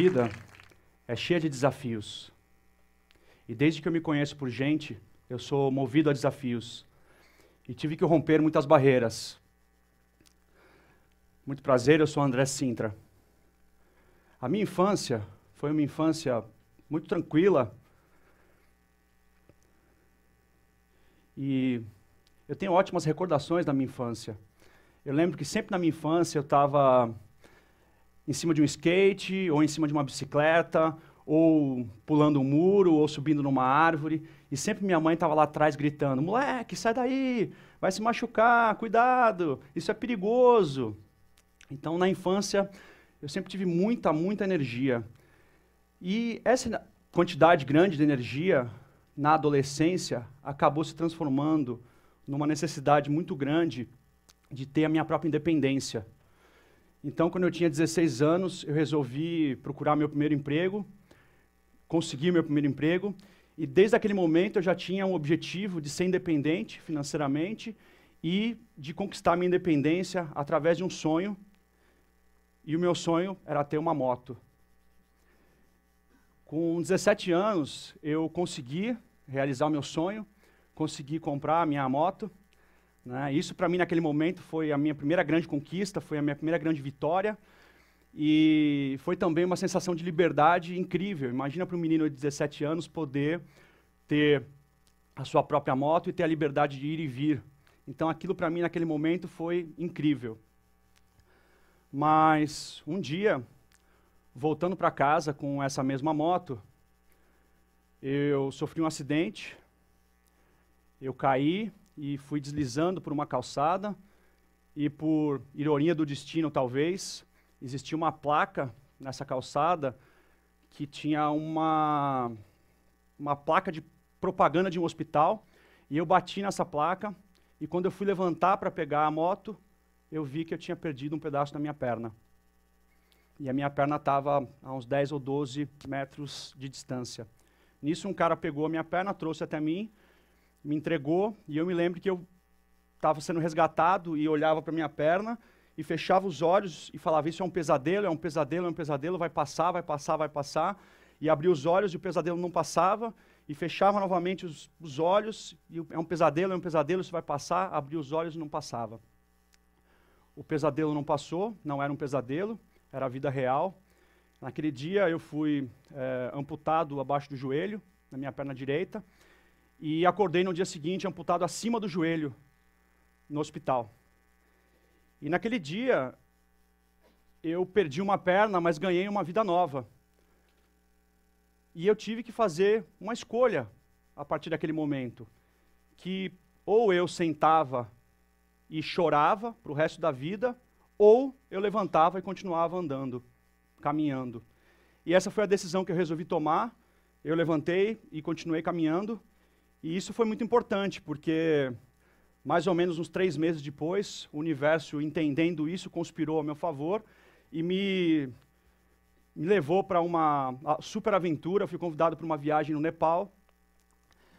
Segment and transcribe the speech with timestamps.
[0.00, 0.30] vida
[1.08, 2.30] é cheia de desafios.
[3.48, 4.96] E desde que eu me conheço por gente,
[5.28, 6.86] eu sou movido a desafios.
[7.68, 9.36] E tive que romper muitas barreiras.
[11.44, 12.94] Muito prazer, eu sou André Sintra.
[14.40, 15.20] A minha infância
[15.54, 16.44] foi uma infância
[16.88, 17.74] muito tranquila.
[21.36, 21.82] E
[22.48, 24.38] eu tenho ótimas recordações da minha infância.
[25.04, 27.12] Eu lembro que sempre na minha infância eu estava
[28.28, 32.92] em cima de um skate, ou em cima de uma bicicleta, ou pulando um muro,
[32.92, 34.22] ou subindo numa árvore.
[34.52, 39.58] E sempre minha mãe estava lá atrás gritando: moleque, sai daí, vai se machucar, cuidado,
[39.74, 40.94] isso é perigoso.
[41.70, 42.70] Então, na infância,
[43.20, 45.02] eu sempre tive muita, muita energia.
[46.00, 48.70] E essa quantidade grande de energia,
[49.16, 51.82] na adolescência, acabou se transformando
[52.26, 53.88] numa necessidade muito grande
[54.50, 56.06] de ter a minha própria independência.
[57.02, 60.84] Então, quando eu tinha 16 anos, eu resolvi procurar meu primeiro emprego,
[61.86, 63.14] consegui meu primeiro emprego,
[63.56, 67.76] e desde aquele momento eu já tinha um objetivo de ser independente financeiramente
[68.22, 71.36] e de conquistar minha independência através de um sonho.
[72.64, 74.36] E o meu sonho era ter uma moto.
[76.44, 80.26] Com 17 anos, eu consegui realizar o meu sonho,
[80.74, 82.30] consegui comprar a minha moto.
[83.08, 83.32] Né?
[83.32, 86.58] Isso, para mim, naquele momento, foi a minha primeira grande conquista, foi a minha primeira
[86.58, 87.38] grande vitória.
[88.14, 91.30] E foi também uma sensação de liberdade incrível.
[91.30, 93.40] Imagina para um menino de 17 anos poder
[94.06, 94.44] ter
[95.16, 97.42] a sua própria moto e ter a liberdade de ir e vir.
[97.86, 100.38] Então, aquilo para mim, naquele momento, foi incrível.
[101.90, 103.42] Mas, um dia,
[104.34, 106.60] voltando para casa com essa mesma moto,
[108.02, 109.56] eu sofri um acidente,
[111.00, 113.94] eu caí e fui deslizando por uma calçada
[114.74, 117.26] e por ironia do destino talvez,
[117.60, 119.98] existia uma placa nessa calçada
[120.70, 122.30] que tinha uma
[123.18, 123.82] uma placa de
[124.20, 125.44] propaganda de um hospital
[125.90, 127.14] e eu bati nessa placa
[127.60, 129.58] e quando eu fui levantar para pegar a moto,
[130.12, 132.14] eu vi que eu tinha perdido um pedaço da minha perna.
[133.40, 137.26] E a minha perna estava a uns 10 ou 12 metros de distância.
[137.82, 139.90] Nisso um cara pegou a minha perna, trouxe até mim
[140.68, 142.26] me entregou e eu me lembro que eu
[142.94, 145.38] estava sendo resgatado e olhava para minha perna
[145.78, 148.74] e fechava os olhos e falava: Isso é um pesadelo, é um pesadelo, é um
[148.74, 150.78] pesadelo, vai passar, vai passar, vai passar.
[151.18, 153.14] E abria os olhos e o pesadelo não passava.
[153.48, 157.22] E fechava novamente os, os olhos e é um pesadelo, é um pesadelo, isso vai
[157.22, 157.72] passar.
[157.72, 159.00] Abria os olhos e não passava.
[160.36, 162.60] O pesadelo não passou, não era um pesadelo,
[162.92, 163.80] era a vida real.
[164.38, 167.80] Naquele dia eu fui é, amputado abaixo do joelho,
[168.10, 169.02] na minha perna direita
[169.78, 172.34] e acordei no dia seguinte amputado acima do joelho
[173.28, 173.94] no hospital.
[175.20, 176.14] E naquele dia
[177.42, 179.86] eu perdi uma perna, mas ganhei uma vida nova.
[181.74, 183.68] E eu tive que fazer uma escolha
[184.16, 185.28] a partir daquele momento,
[185.96, 186.32] que
[186.66, 187.90] ou eu sentava
[188.68, 190.60] e chorava para o resto da vida,
[190.98, 193.22] ou eu levantava e continuava andando,
[193.80, 194.44] caminhando.
[195.06, 196.76] E essa foi a decisão que eu resolvi tomar.
[197.24, 199.20] Eu levantei e continuei caminhando.
[199.82, 201.72] E isso foi muito importante, porque
[202.44, 207.04] mais ou menos uns três meses depois, o universo, entendendo isso, conspirou a meu favor
[207.52, 208.28] e me,
[209.36, 211.64] me levou para uma super aventura.
[211.64, 213.32] Eu fui convidado para uma viagem no Nepal.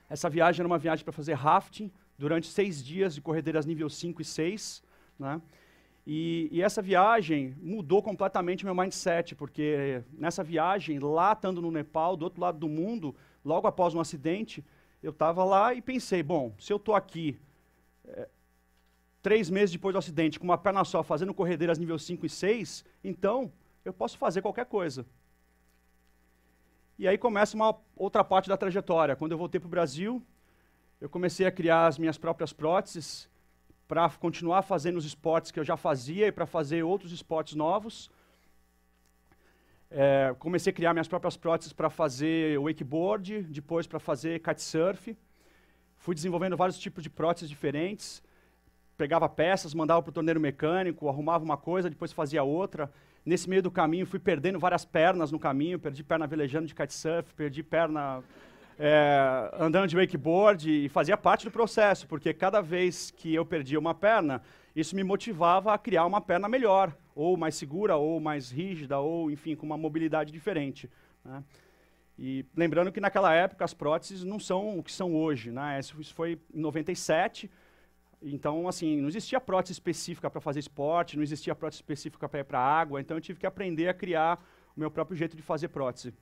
[0.09, 4.21] Essa viagem era uma viagem para fazer rafting durante seis dias de corredeiras nível 5
[4.21, 4.83] e 6.
[5.17, 5.41] Né?
[6.05, 12.17] E, e, essa viagem mudou completamente meu mindset, porque nessa viagem, lá estando no Nepal,
[12.17, 14.65] do outro lado do mundo, logo após um acidente,
[15.01, 17.39] eu estava lá e pensei, bom, se eu estou aqui
[18.05, 18.27] é,
[19.21, 22.85] três meses depois do acidente, com uma perna só, fazendo corredeiras nível 5 e 6,
[23.03, 23.51] então
[23.83, 25.05] eu posso fazer qualquer coisa.
[26.97, 29.15] E aí começa uma outra parte da trajetória.
[29.15, 30.21] Quando eu voltei para o Brasil,
[30.99, 33.29] eu comecei a criar as minhas próprias próteses
[33.87, 38.11] para continuar fazendo os esportes que eu já fazia e para fazer outros esportes novos.
[39.91, 45.17] É, comecei a criar minhas próprias próteses para fazer wakeboard, depois para fazer kitesurf.
[45.97, 48.21] Fui desenvolvendo vários tipos de próteses diferentes.
[48.97, 52.91] Pegava peças, mandava para o torneiro mecânico, arrumava uma coisa, depois fazia outra.
[53.25, 55.79] Nesse meio do caminho, fui perdendo várias pernas no caminho.
[55.79, 58.23] Perdi perna velejando de kitesurf, perdi perna
[58.79, 63.77] é, andando de wakeboard e fazia parte do processo, porque cada vez que eu perdia
[63.77, 64.41] uma perna,
[64.79, 69.29] isso me motivava a criar uma perna melhor, ou mais segura, ou mais rígida, ou,
[69.29, 70.89] enfim, com uma mobilidade diferente.
[71.23, 71.43] Né?
[72.17, 75.51] E lembrando que naquela época as próteses não são o que são hoje.
[75.51, 75.79] Né?
[75.79, 77.49] Isso foi em 97,
[78.21, 82.43] então, assim, não existia prótese específica para fazer esporte, não existia prótese específica para ir
[82.43, 84.43] para a água, então eu tive que aprender a criar
[84.75, 86.13] o meu próprio jeito de fazer prótese.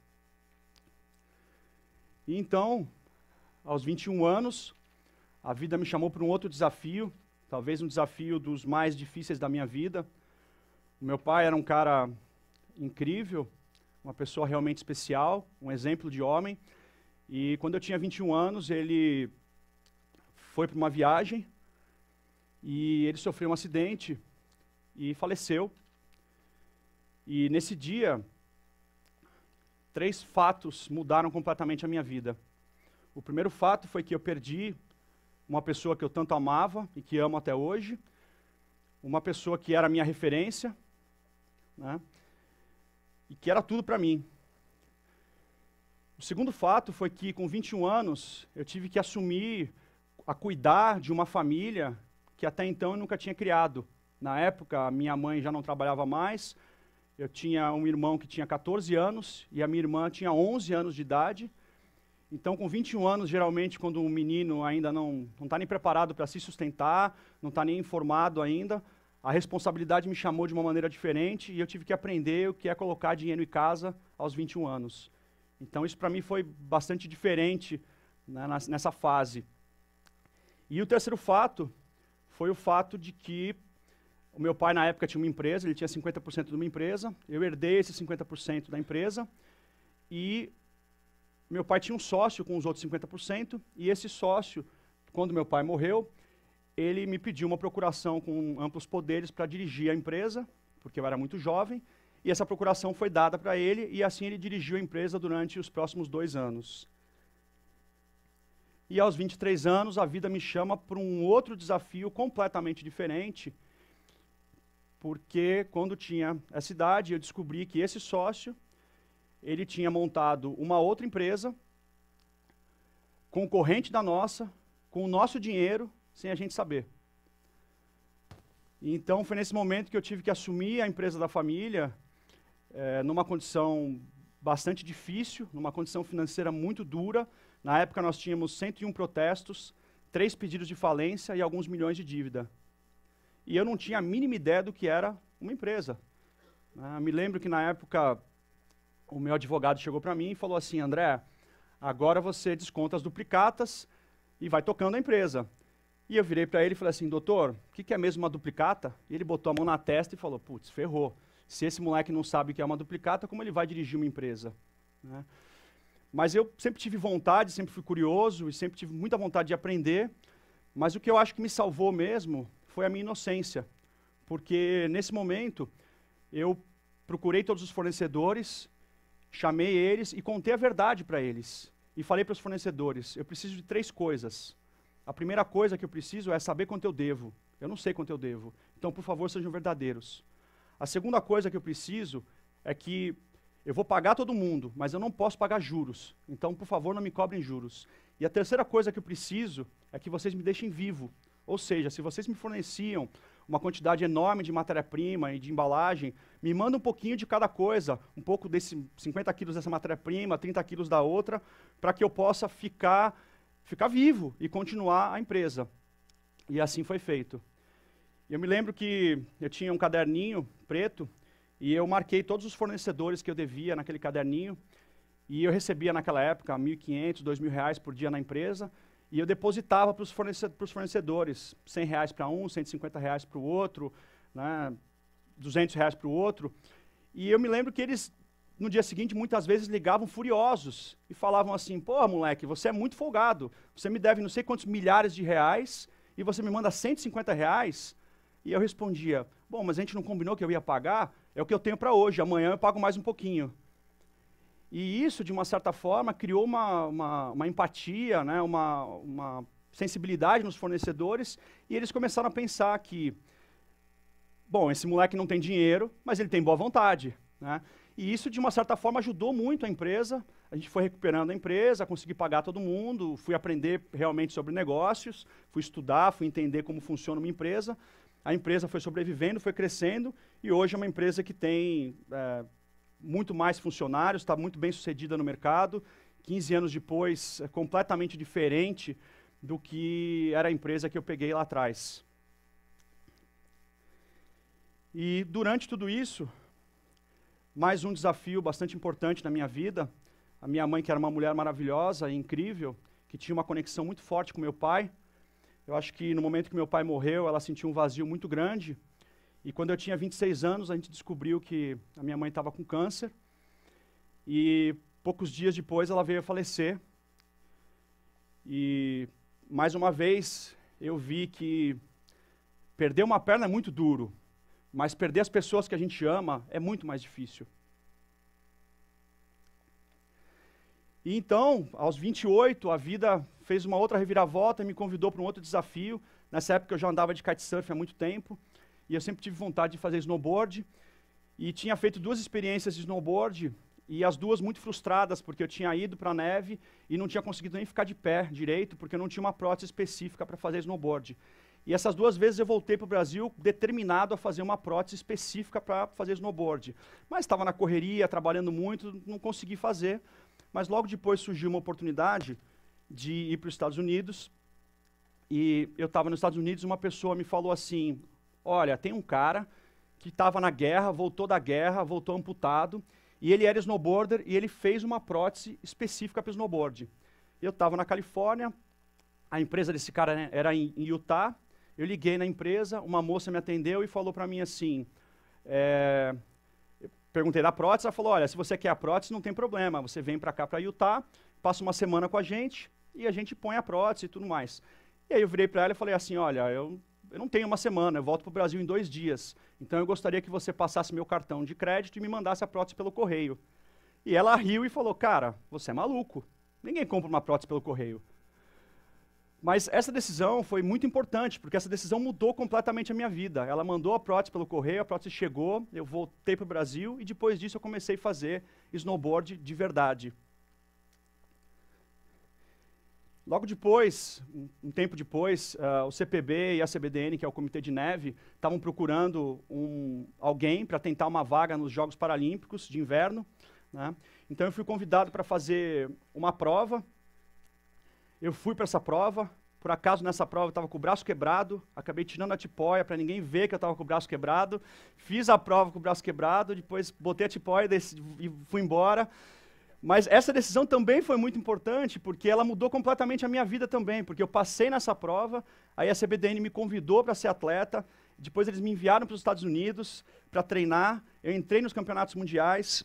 [2.28, 2.88] E então,
[3.66, 4.76] aos 21 anos,
[5.44, 7.12] a vida me chamou para um outro desafio,
[7.50, 10.06] talvez um desafio dos mais difíceis da minha vida.
[11.02, 12.10] O meu pai era um cara
[12.78, 13.48] incrível,
[14.04, 16.58] uma pessoa realmente especial, um exemplo de homem.
[17.30, 19.30] E quando eu tinha 21 anos, ele
[20.54, 21.46] foi para uma viagem
[22.64, 24.20] e ele sofreu um acidente
[24.96, 25.72] e faleceu.
[27.26, 28.24] E nesse dia,
[29.94, 32.38] três fatos mudaram completamente a minha vida.
[33.14, 34.76] O primeiro fato foi que eu perdi
[35.48, 37.98] uma pessoa que eu tanto amava e que amo até hoje,
[39.02, 40.76] uma pessoa que era minha referência,
[41.78, 42.00] né,
[43.30, 44.26] e que era tudo para mim.
[46.18, 49.72] O segundo fato foi que, com 21 anos, eu tive que assumir
[50.26, 51.98] a cuidar de uma família
[52.36, 53.88] que até então eu nunca tinha criado.
[54.20, 56.56] Na época, minha mãe já não trabalhava mais,
[57.18, 60.96] eu tinha um irmão que tinha 14 anos e a minha irmã tinha 11 anos
[60.96, 61.52] de idade.
[62.32, 66.40] Então, com 21 anos, geralmente, quando um menino ainda não está nem preparado para se
[66.40, 68.84] sustentar, não está nem informado ainda,
[69.24, 72.68] a responsabilidade me chamou de uma maneira diferente e eu tive que aprender o que
[72.68, 75.10] é colocar dinheiro em casa aos 21 anos.
[75.60, 77.82] Então, isso para mim foi bastante diferente
[78.28, 79.46] né, nessa fase.
[80.70, 81.72] E o terceiro fato
[82.30, 83.56] foi o fato de que
[84.34, 87.44] o meu pai, na época, tinha uma empresa, ele tinha 50% de uma empresa, eu
[87.44, 89.28] herdei esse 50% da empresa,
[90.12, 90.52] e
[91.50, 94.66] meu pai tinha um sócio com os outros 50%, e esse sócio,
[95.12, 96.12] quando meu pai morreu,
[96.76, 100.48] ele me pediu uma procuração com amplos poderes para dirigir a empresa,
[100.82, 101.82] porque eu era muito jovem,
[102.24, 105.70] e essa procuração foi dada para ele, e assim ele dirigiu a empresa durante os
[105.70, 106.88] próximos dois anos.
[108.90, 113.54] E aos 23 anos, a vida me chama para um outro desafio completamente diferente,
[115.00, 118.56] porque quando tinha essa idade, eu descobri que esse sócio,
[119.48, 121.56] ele tinha montado uma outra empresa,
[123.32, 124.52] concorrente da nossa,
[124.92, 126.86] com o nosso dinheiro, sem a gente saber.
[128.82, 131.96] Então foi nesse momento que eu tive que assumir a empresa da família,
[132.74, 134.00] é, numa condição
[134.42, 137.28] bastante difícil, numa condição financeira muito dura.
[137.64, 139.74] Na época nós tínhamos 101 protestos,
[140.12, 142.50] três pedidos de falência e alguns milhões de dívida
[143.48, 145.98] e eu não tinha a mínima ideia do que era uma empresa.
[146.76, 148.22] Uh, me lembro que na época
[149.08, 151.22] o meu advogado chegou para mim e falou assim, André,
[151.80, 153.88] agora você desconta as duplicatas
[154.40, 155.48] e vai tocando a empresa.
[156.10, 158.30] E eu virei para ele e falei assim, doutor, o que, que, é mesmo uma
[158.30, 158.96] duplicata?
[159.10, 161.16] E ele botou a mão na testa e falou, putz, ferrou.
[161.48, 164.06] Se esse moleque não sabe o que é uma duplicata, como ele vai dirigir uma
[164.06, 164.54] empresa?
[165.04, 165.24] Né?
[166.12, 170.10] Mas eu sempre tive vontade, sempre fui curioso e sempre tive muita vontade de aprender.
[170.74, 173.68] Mas o que eu acho que me salvou mesmo foi a minha inocência.
[174.26, 175.70] Porque nesse momento
[176.32, 176.58] eu
[177.06, 178.70] procurei todos os fornecedores,
[179.38, 181.72] chamei eles e contei a verdade para eles.
[181.96, 184.56] E falei para os fornecedores: eu preciso de três coisas.
[185.06, 187.34] A primeira coisa que eu preciso é saber quanto eu devo.
[187.62, 188.54] Eu não sei quanto eu devo.
[188.78, 190.24] Então, por favor, sejam verdadeiros.
[190.80, 192.24] A segunda coisa que eu preciso
[192.64, 193.16] é que
[193.66, 196.16] eu vou pagar todo mundo, mas eu não posso pagar juros.
[196.28, 197.88] Então, por favor, não me cobrem juros.
[198.20, 201.12] E a terceira coisa que eu preciso é que vocês me deixem vivo.
[201.46, 203.08] Ou seja, se vocês me forneciam
[203.48, 208.00] uma quantidade enorme de matéria-prima e de embalagem, me manda um pouquinho de cada coisa,
[208.16, 211.42] um pouco desse 50 quilos dessa matéria-prima, 30 quilos da outra,
[211.80, 213.18] para que eu possa ficar,
[213.64, 215.70] ficar vivo e continuar a empresa.
[216.50, 217.42] E assim foi feito.
[218.30, 221.10] Eu me lembro que eu tinha um caderninho preto
[221.60, 224.58] e eu marquei todos os fornecedores que eu devia naquele caderninho.
[225.30, 228.72] E eu recebia naquela época R$ 1.500, R$ 2.000 por dia na empresa.
[229.12, 230.12] E eu depositava para os
[230.72, 233.94] fornecedores, 100 reais para um, 150 reais para o outro,
[234.34, 234.74] né,
[235.38, 236.54] 200 reais para o outro.
[237.14, 238.14] E eu me lembro que eles,
[238.60, 242.96] no dia seguinte, muitas vezes ligavam furiosos e falavam assim, pô, moleque, você é muito
[242.96, 245.88] folgado, você me deve não sei quantos milhares de reais
[246.18, 247.96] e você me manda 150 reais?
[248.44, 251.14] E eu respondia, bom, mas a gente não combinou que eu ia pagar?
[251.34, 253.54] É o que eu tenho para hoje, amanhã eu pago mais um pouquinho.
[254.72, 260.44] E isso, de uma certa forma, criou uma, uma, uma empatia, né, uma, uma sensibilidade
[260.44, 261.38] nos fornecedores,
[261.70, 263.14] e eles começaram a pensar que,
[264.48, 267.16] bom, esse moleque não tem dinheiro, mas ele tem boa vontade.
[267.40, 267.62] Né?
[267.98, 270.24] E isso, de uma certa forma, ajudou muito a empresa.
[270.52, 275.26] A gente foi recuperando a empresa, consegui pagar todo mundo, fui aprender realmente sobre negócios,
[275.52, 277.78] fui estudar, fui entender como funciona uma empresa.
[278.24, 282.46] A empresa foi sobrevivendo, foi crescendo, e hoje é uma empresa que tem é,
[283.00, 285.84] muito mais funcionários, está muito bem sucedida no mercado.
[286.24, 288.98] 15 anos depois, é completamente diferente
[289.42, 292.06] do que era a empresa que eu peguei lá atrás.
[294.94, 296.28] E durante tudo isso,
[297.56, 299.90] mais um desafio bastante importante na minha vida.
[300.42, 302.76] A minha mãe, que era uma mulher maravilhosa e incrível,
[303.08, 304.92] que tinha uma conexão muito forte com meu pai.
[305.66, 308.78] Eu acho que no momento que meu pai morreu, ela sentiu um vazio muito grande.
[309.48, 312.66] E quando eu tinha 26 anos, a gente descobriu que a minha mãe estava com
[312.66, 313.10] câncer.
[314.28, 316.78] E poucos dias depois ela veio a falecer.
[318.46, 319.08] E
[319.50, 321.78] mais uma vez eu vi que
[322.76, 324.12] perder uma perna é muito duro,
[324.74, 327.48] mas perder as pessoas que a gente ama é muito mais difícil.
[331.06, 335.26] E então, aos 28, a vida fez uma outra reviravolta e me convidou para um
[335.26, 336.02] outro desafio.
[336.30, 338.38] Nessa época eu já andava de kitesurf há muito tempo
[338.90, 340.66] e eu sempre tive vontade de fazer snowboard.
[341.38, 343.54] E tinha feito duas experiências de snowboard
[343.88, 347.22] e as duas muito frustradas, porque eu tinha ido para a neve e não tinha
[347.22, 350.60] conseguido nem ficar de pé direito, porque eu não tinha uma prótese específica para fazer
[350.60, 351.16] snowboard.
[351.66, 355.60] E essas duas vezes eu voltei para o Brasil determinado a fazer uma prótese específica
[355.60, 356.74] para fazer snowboard.
[357.10, 360.02] Mas estava na correria, trabalhando muito, não consegui fazer.
[360.52, 362.38] Mas logo depois surgiu uma oportunidade
[362.90, 364.32] de ir para os Estados Unidos.
[365.30, 368.02] E eu estava nos Estados Unidos uma pessoa me falou assim:
[368.50, 369.46] Olha, tem um cara
[370.00, 372.82] que estava na guerra, voltou da guerra, voltou amputado,
[373.22, 376.90] e ele era snowboarder e ele fez uma prótese específica para snowboard.
[377.42, 378.54] Eu estava na Califórnia,
[379.30, 381.36] a empresa desse cara né, era em, em Utah,
[381.78, 384.88] eu liguei na empresa, uma moça me atendeu e falou para mim assim,
[385.46, 386.16] é,
[387.12, 390.02] perguntei da prótese, ela falou, olha, se você quer a prótese, não tem problema, você
[390.02, 391.04] vem para cá, para Utah,
[391.42, 394.62] passa uma semana com a gente e a gente põe a prótese e tudo mais.
[395.10, 396.80] E aí eu virei para ela e falei assim, olha, eu,
[397.12, 399.86] eu não tenho uma semana, eu volto para o Brasil em dois dias, então eu
[399.86, 403.38] gostaria que você passasse meu cartão de crédito e me mandasse a prótese pelo correio.
[404.06, 406.26] E ela riu e falou, cara, você é maluco,
[406.64, 408.02] ninguém compra uma prótese pelo correio.
[409.42, 413.46] Mas essa decisão foi muito importante, porque essa decisão mudou completamente a minha vida.
[413.46, 417.06] Ela mandou a prótese pelo correio, a prótese chegou, eu voltei para o Brasil e
[417.06, 420.14] depois disso eu comecei a fazer snowboard de verdade.
[423.28, 424.24] Logo depois,
[424.64, 428.16] um, tempo depois, uh, o CPB e a CBDN, que é o Comitê de Neve,
[428.36, 433.26] estavam procurando um, alguém para tentar uma vaga nos Jogos Paralímpicos de Inverno.
[433.72, 433.94] Né?
[434.30, 436.84] Então eu fui convidado para fazer uma prova
[438.20, 439.30] eu fui para essa prova,
[439.60, 442.98] por acaso nessa prova eu estava com o braço quebrado, acabei tirando a tipóia para
[442.98, 444.60] ninguém ver que eu estava com o braço quebrado.
[444.96, 447.70] Fiz a prova com o braço quebrado, depois botei a tipóia
[448.20, 449.08] e fui embora.
[449.88, 454.04] Mas essa decisão também foi muito importante, porque ela mudou completamente a minha vida também,
[454.04, 455.42] porque eu passei nessa prova,
[455.78, 457.86] aí a CBDN me convidou para ser atleta,
[458.18, 462.84] depois eles me enviaram para os Estados Unidos para treinar, eu entrei nos campeonatos mundiais,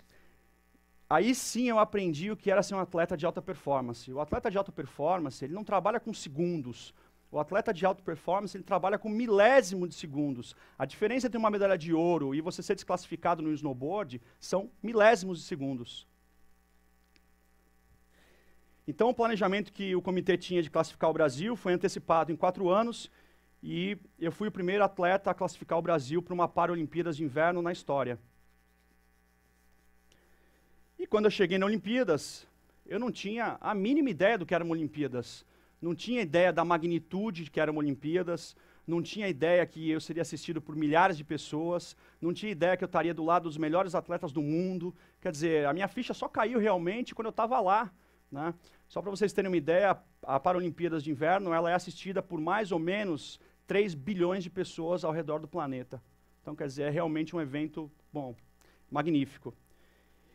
[1.11, 4.11] Aí sim eu aprendi o que era ser um atleta de alta performance.
[4.11, 6.94] O atleta de alta performance, ele não trabalha com segundos.
[7.30, 10.56] O atleta de alta performance, ele trabalha com milésimo de segundos.
[10.78, 15.40] A diferença entre uma medalha de ouro e você ser desclassificado no snowboard são milésimos
[15.40, 16.06] de segundos.
[18.92, 22.68] Então, o planejamento que o comitê tinha de classificar o Brasil foi antecipado em quatro
[22.68, 23.11] anos
[23.62, 27.62] e eu fui o primeiro atleta a classificar o Brasil para uma Paralimpíadas de Inverno
[27.62, 28.18] na história.
[30.99, 32.46] E quando eu cheguei na Olimpíadas,
[32.87, 35.42] eu não tinha a mínima ideia do que eram Olimpíadas.
[35.80, 38.54] Não tinha ideia da magnitude que eram Olimpíadas.
[38.87, 41.96] Não tinha ideia que eu seria assistido por milhares de pessoas.
[42.20, 44.94] Não tinha ideia que eu estaria do lado dos melhores atletas do mundo.
[45.18, 47.90] Quer dizer, a minha ficha só caiu realmente quando eu estava lá.
[48.30, 48.54] Né?
[48.92, 52.72] Só para vocês terem uma ideia, a Paralimpíadas de Inverno ela é assistida por mais
[52.72, 55.99] ou menos 3 bilhões de pessoas ao redor do planeta.
[56.42, 58.37] Então, quer dizer, é realmente um evento, bom,
[58.90, 59.54] magnífico.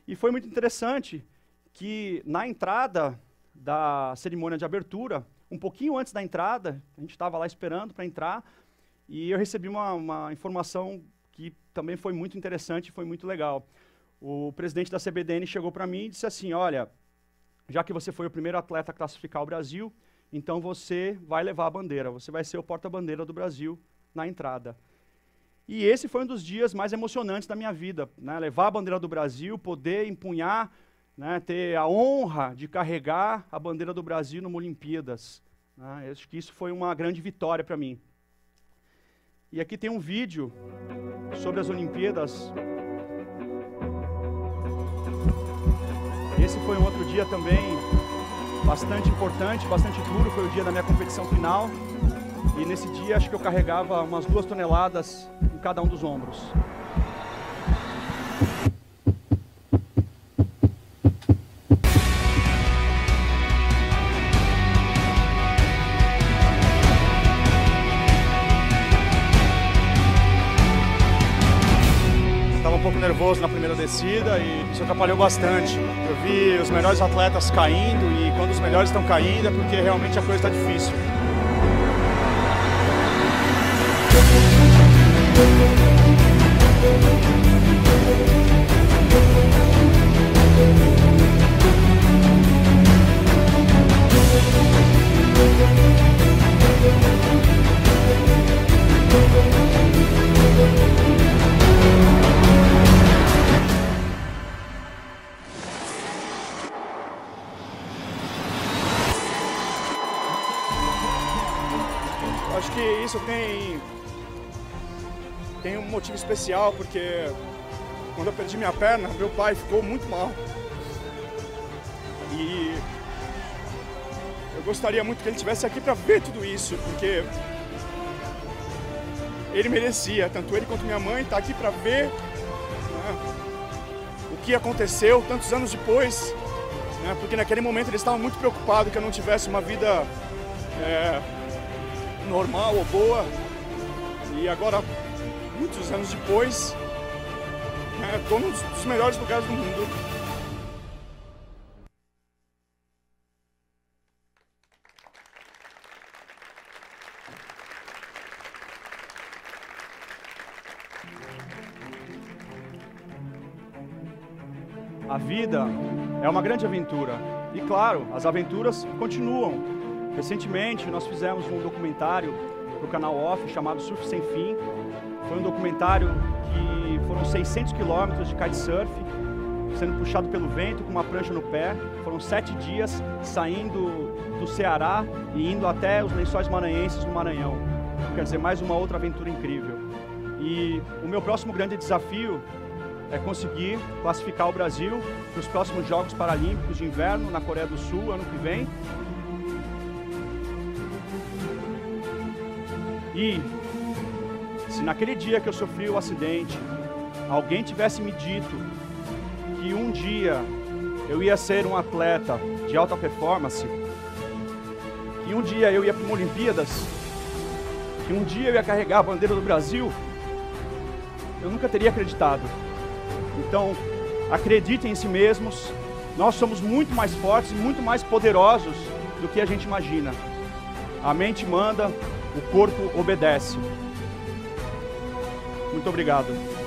[0.07, 1.23] E foi muito interessante
[1.71, 3.21] que na entrada
[3.53, 8.07] da cerimônia de abertura, um pouquinho antes da entrada, a gente estava lá esperando para
[8.07, 8.43] entrar,
[9.07, 13.67] e eu recebi uma, uma, informação que também foi muito interessante foi muito legal.
[14.19, 16.89] O presidente da CBDN chegou para mim e disse assim: Olha,
[17.69, 19.93] já que você foi o primeiro atleta a classificar o Brasil,
[20.31, 23.79] então você vai levar a bandeira, você vai ser o porta-bandeira do Brasil
[24.13, 24.77] na entrada.
[25.67, 28.39] E esse foi um dos dias mais emocionantes da minha vida, né?
[28.39, 30.71] levar a bandeira do Brasil, poder empunhar,
[31.17, 31.41] né?
[31.41, 35.43] ter a honra de carregar a bandeira do Brasil numa Olimpíadas.
[35.75, 36.09] Né?
[36.09, 38.00] Acho que isso foi uma grande vitória para mim.
[39.51, 40.53] E aqui tem um vídeo
[41.36, 42.51] sobre as Olimpíadas.
[46.39, 47.77] Esse foi um outro dia também
[48.63, 51.70] bastante importante, bastante duro, foi o dia da minha competição final.
[52.58, 56.38] E nesse dia acho que eu carregava umas duas toneladas em cada um dos ombros.
[72.58, 75.77] Estava um pouco nervoso na descida e isso atrapalhou bastante.
[75.77, 80.17] Eu vi os melhores atletas caindo e quando os melhores estão caindo é porque realmente
[80.17, 80.93] a coisa está difícil.
[116.47, 117.29] Especial porque
[118.15, 120.31] quando eu perdi minha perna, meu pai ficou muito mal.
[122.31, 122.75] E
[124.55, 127.23] eu gostaria muito que ele estivesse aqui para ver tudo isso, porque
[129.53, 132.11] ele merecia, tanto ele quanto minha mãe, tá aqui para ver né,
[134.31, 136.33] o que aconteceu tantos anos depois,
[137.03, 140.05] né, porque naquele momento eles estavam muito preocupados que eu não tivesse uma vida
[140.81, 141.21] é,
[142.29, 143.25] normal ou boa.
[144.39, 144.83] E agora,
[145.67, 146.75] muitos anos depois,
[148.24, 149.88] estou num dos melhores lugares do mundo.
[165.09, 165.65] A vida
[166.21, 167.13] é uma grande aventura.
[167.53, 169.63] E claro, as aventuras continuam.
[170.15, 172.33] Recentemente nós fizemos um documentário
[172.77, 174.55] para o canal Off chamado Surf Sem Fim.
[175.27, 176.10] Foi um documentário
[176.53, 178.89] que foram 600 quilômetros de kitesurf,
[179.77, 181.75] sendo puxado pelo vento com uma prancha no pé.
[182.03, 185.04] Foram sete dias saindo do Ceará
[185.36, 187.56] e indo até os lençóis maranhenses no Maranhão.
[188.15, 189.78] Quer dizer, mais uma outra aventura incrível.
[190.39, 192.41] E o meu próximo grande desafio
[193.12, 195.01] é conseguir classificar o Brasil
[195.32, 198.67] para os próximos Jogos Paralímpicos de Inverno na Coreia do Sul ano que vem.
[203.15, 203.41] E
[204.69, 206.58] se naquele dia que eu sofri o acidente,
[207.30, 208.56] alguém tivesse me dito
[209.62, 210.41] que um dia
[211.10, 213.65] eu ia ser um atleta de alta performance,
[215.25, 216.69] que um dia eu ia para uma Olimpíadas,
[218.06, 219.91] que um dia eu ia carregar a bandeira do Brasil,
[221.41, 222.41] eu nunca teria acreditado.
[223.39, 223.75] Então,
[224.32, 225.71] acreditem em si mesmos.
[226.17, 228.75] Nós somos muito mais fortes e muito mais poderosos
[229.21, 230.12] do que a gente imagina.
[231.03, 231.88] A mente manda,
[232.36, 233.58] o corpo obedece.
[235.77, 236.66] Muito obrigado.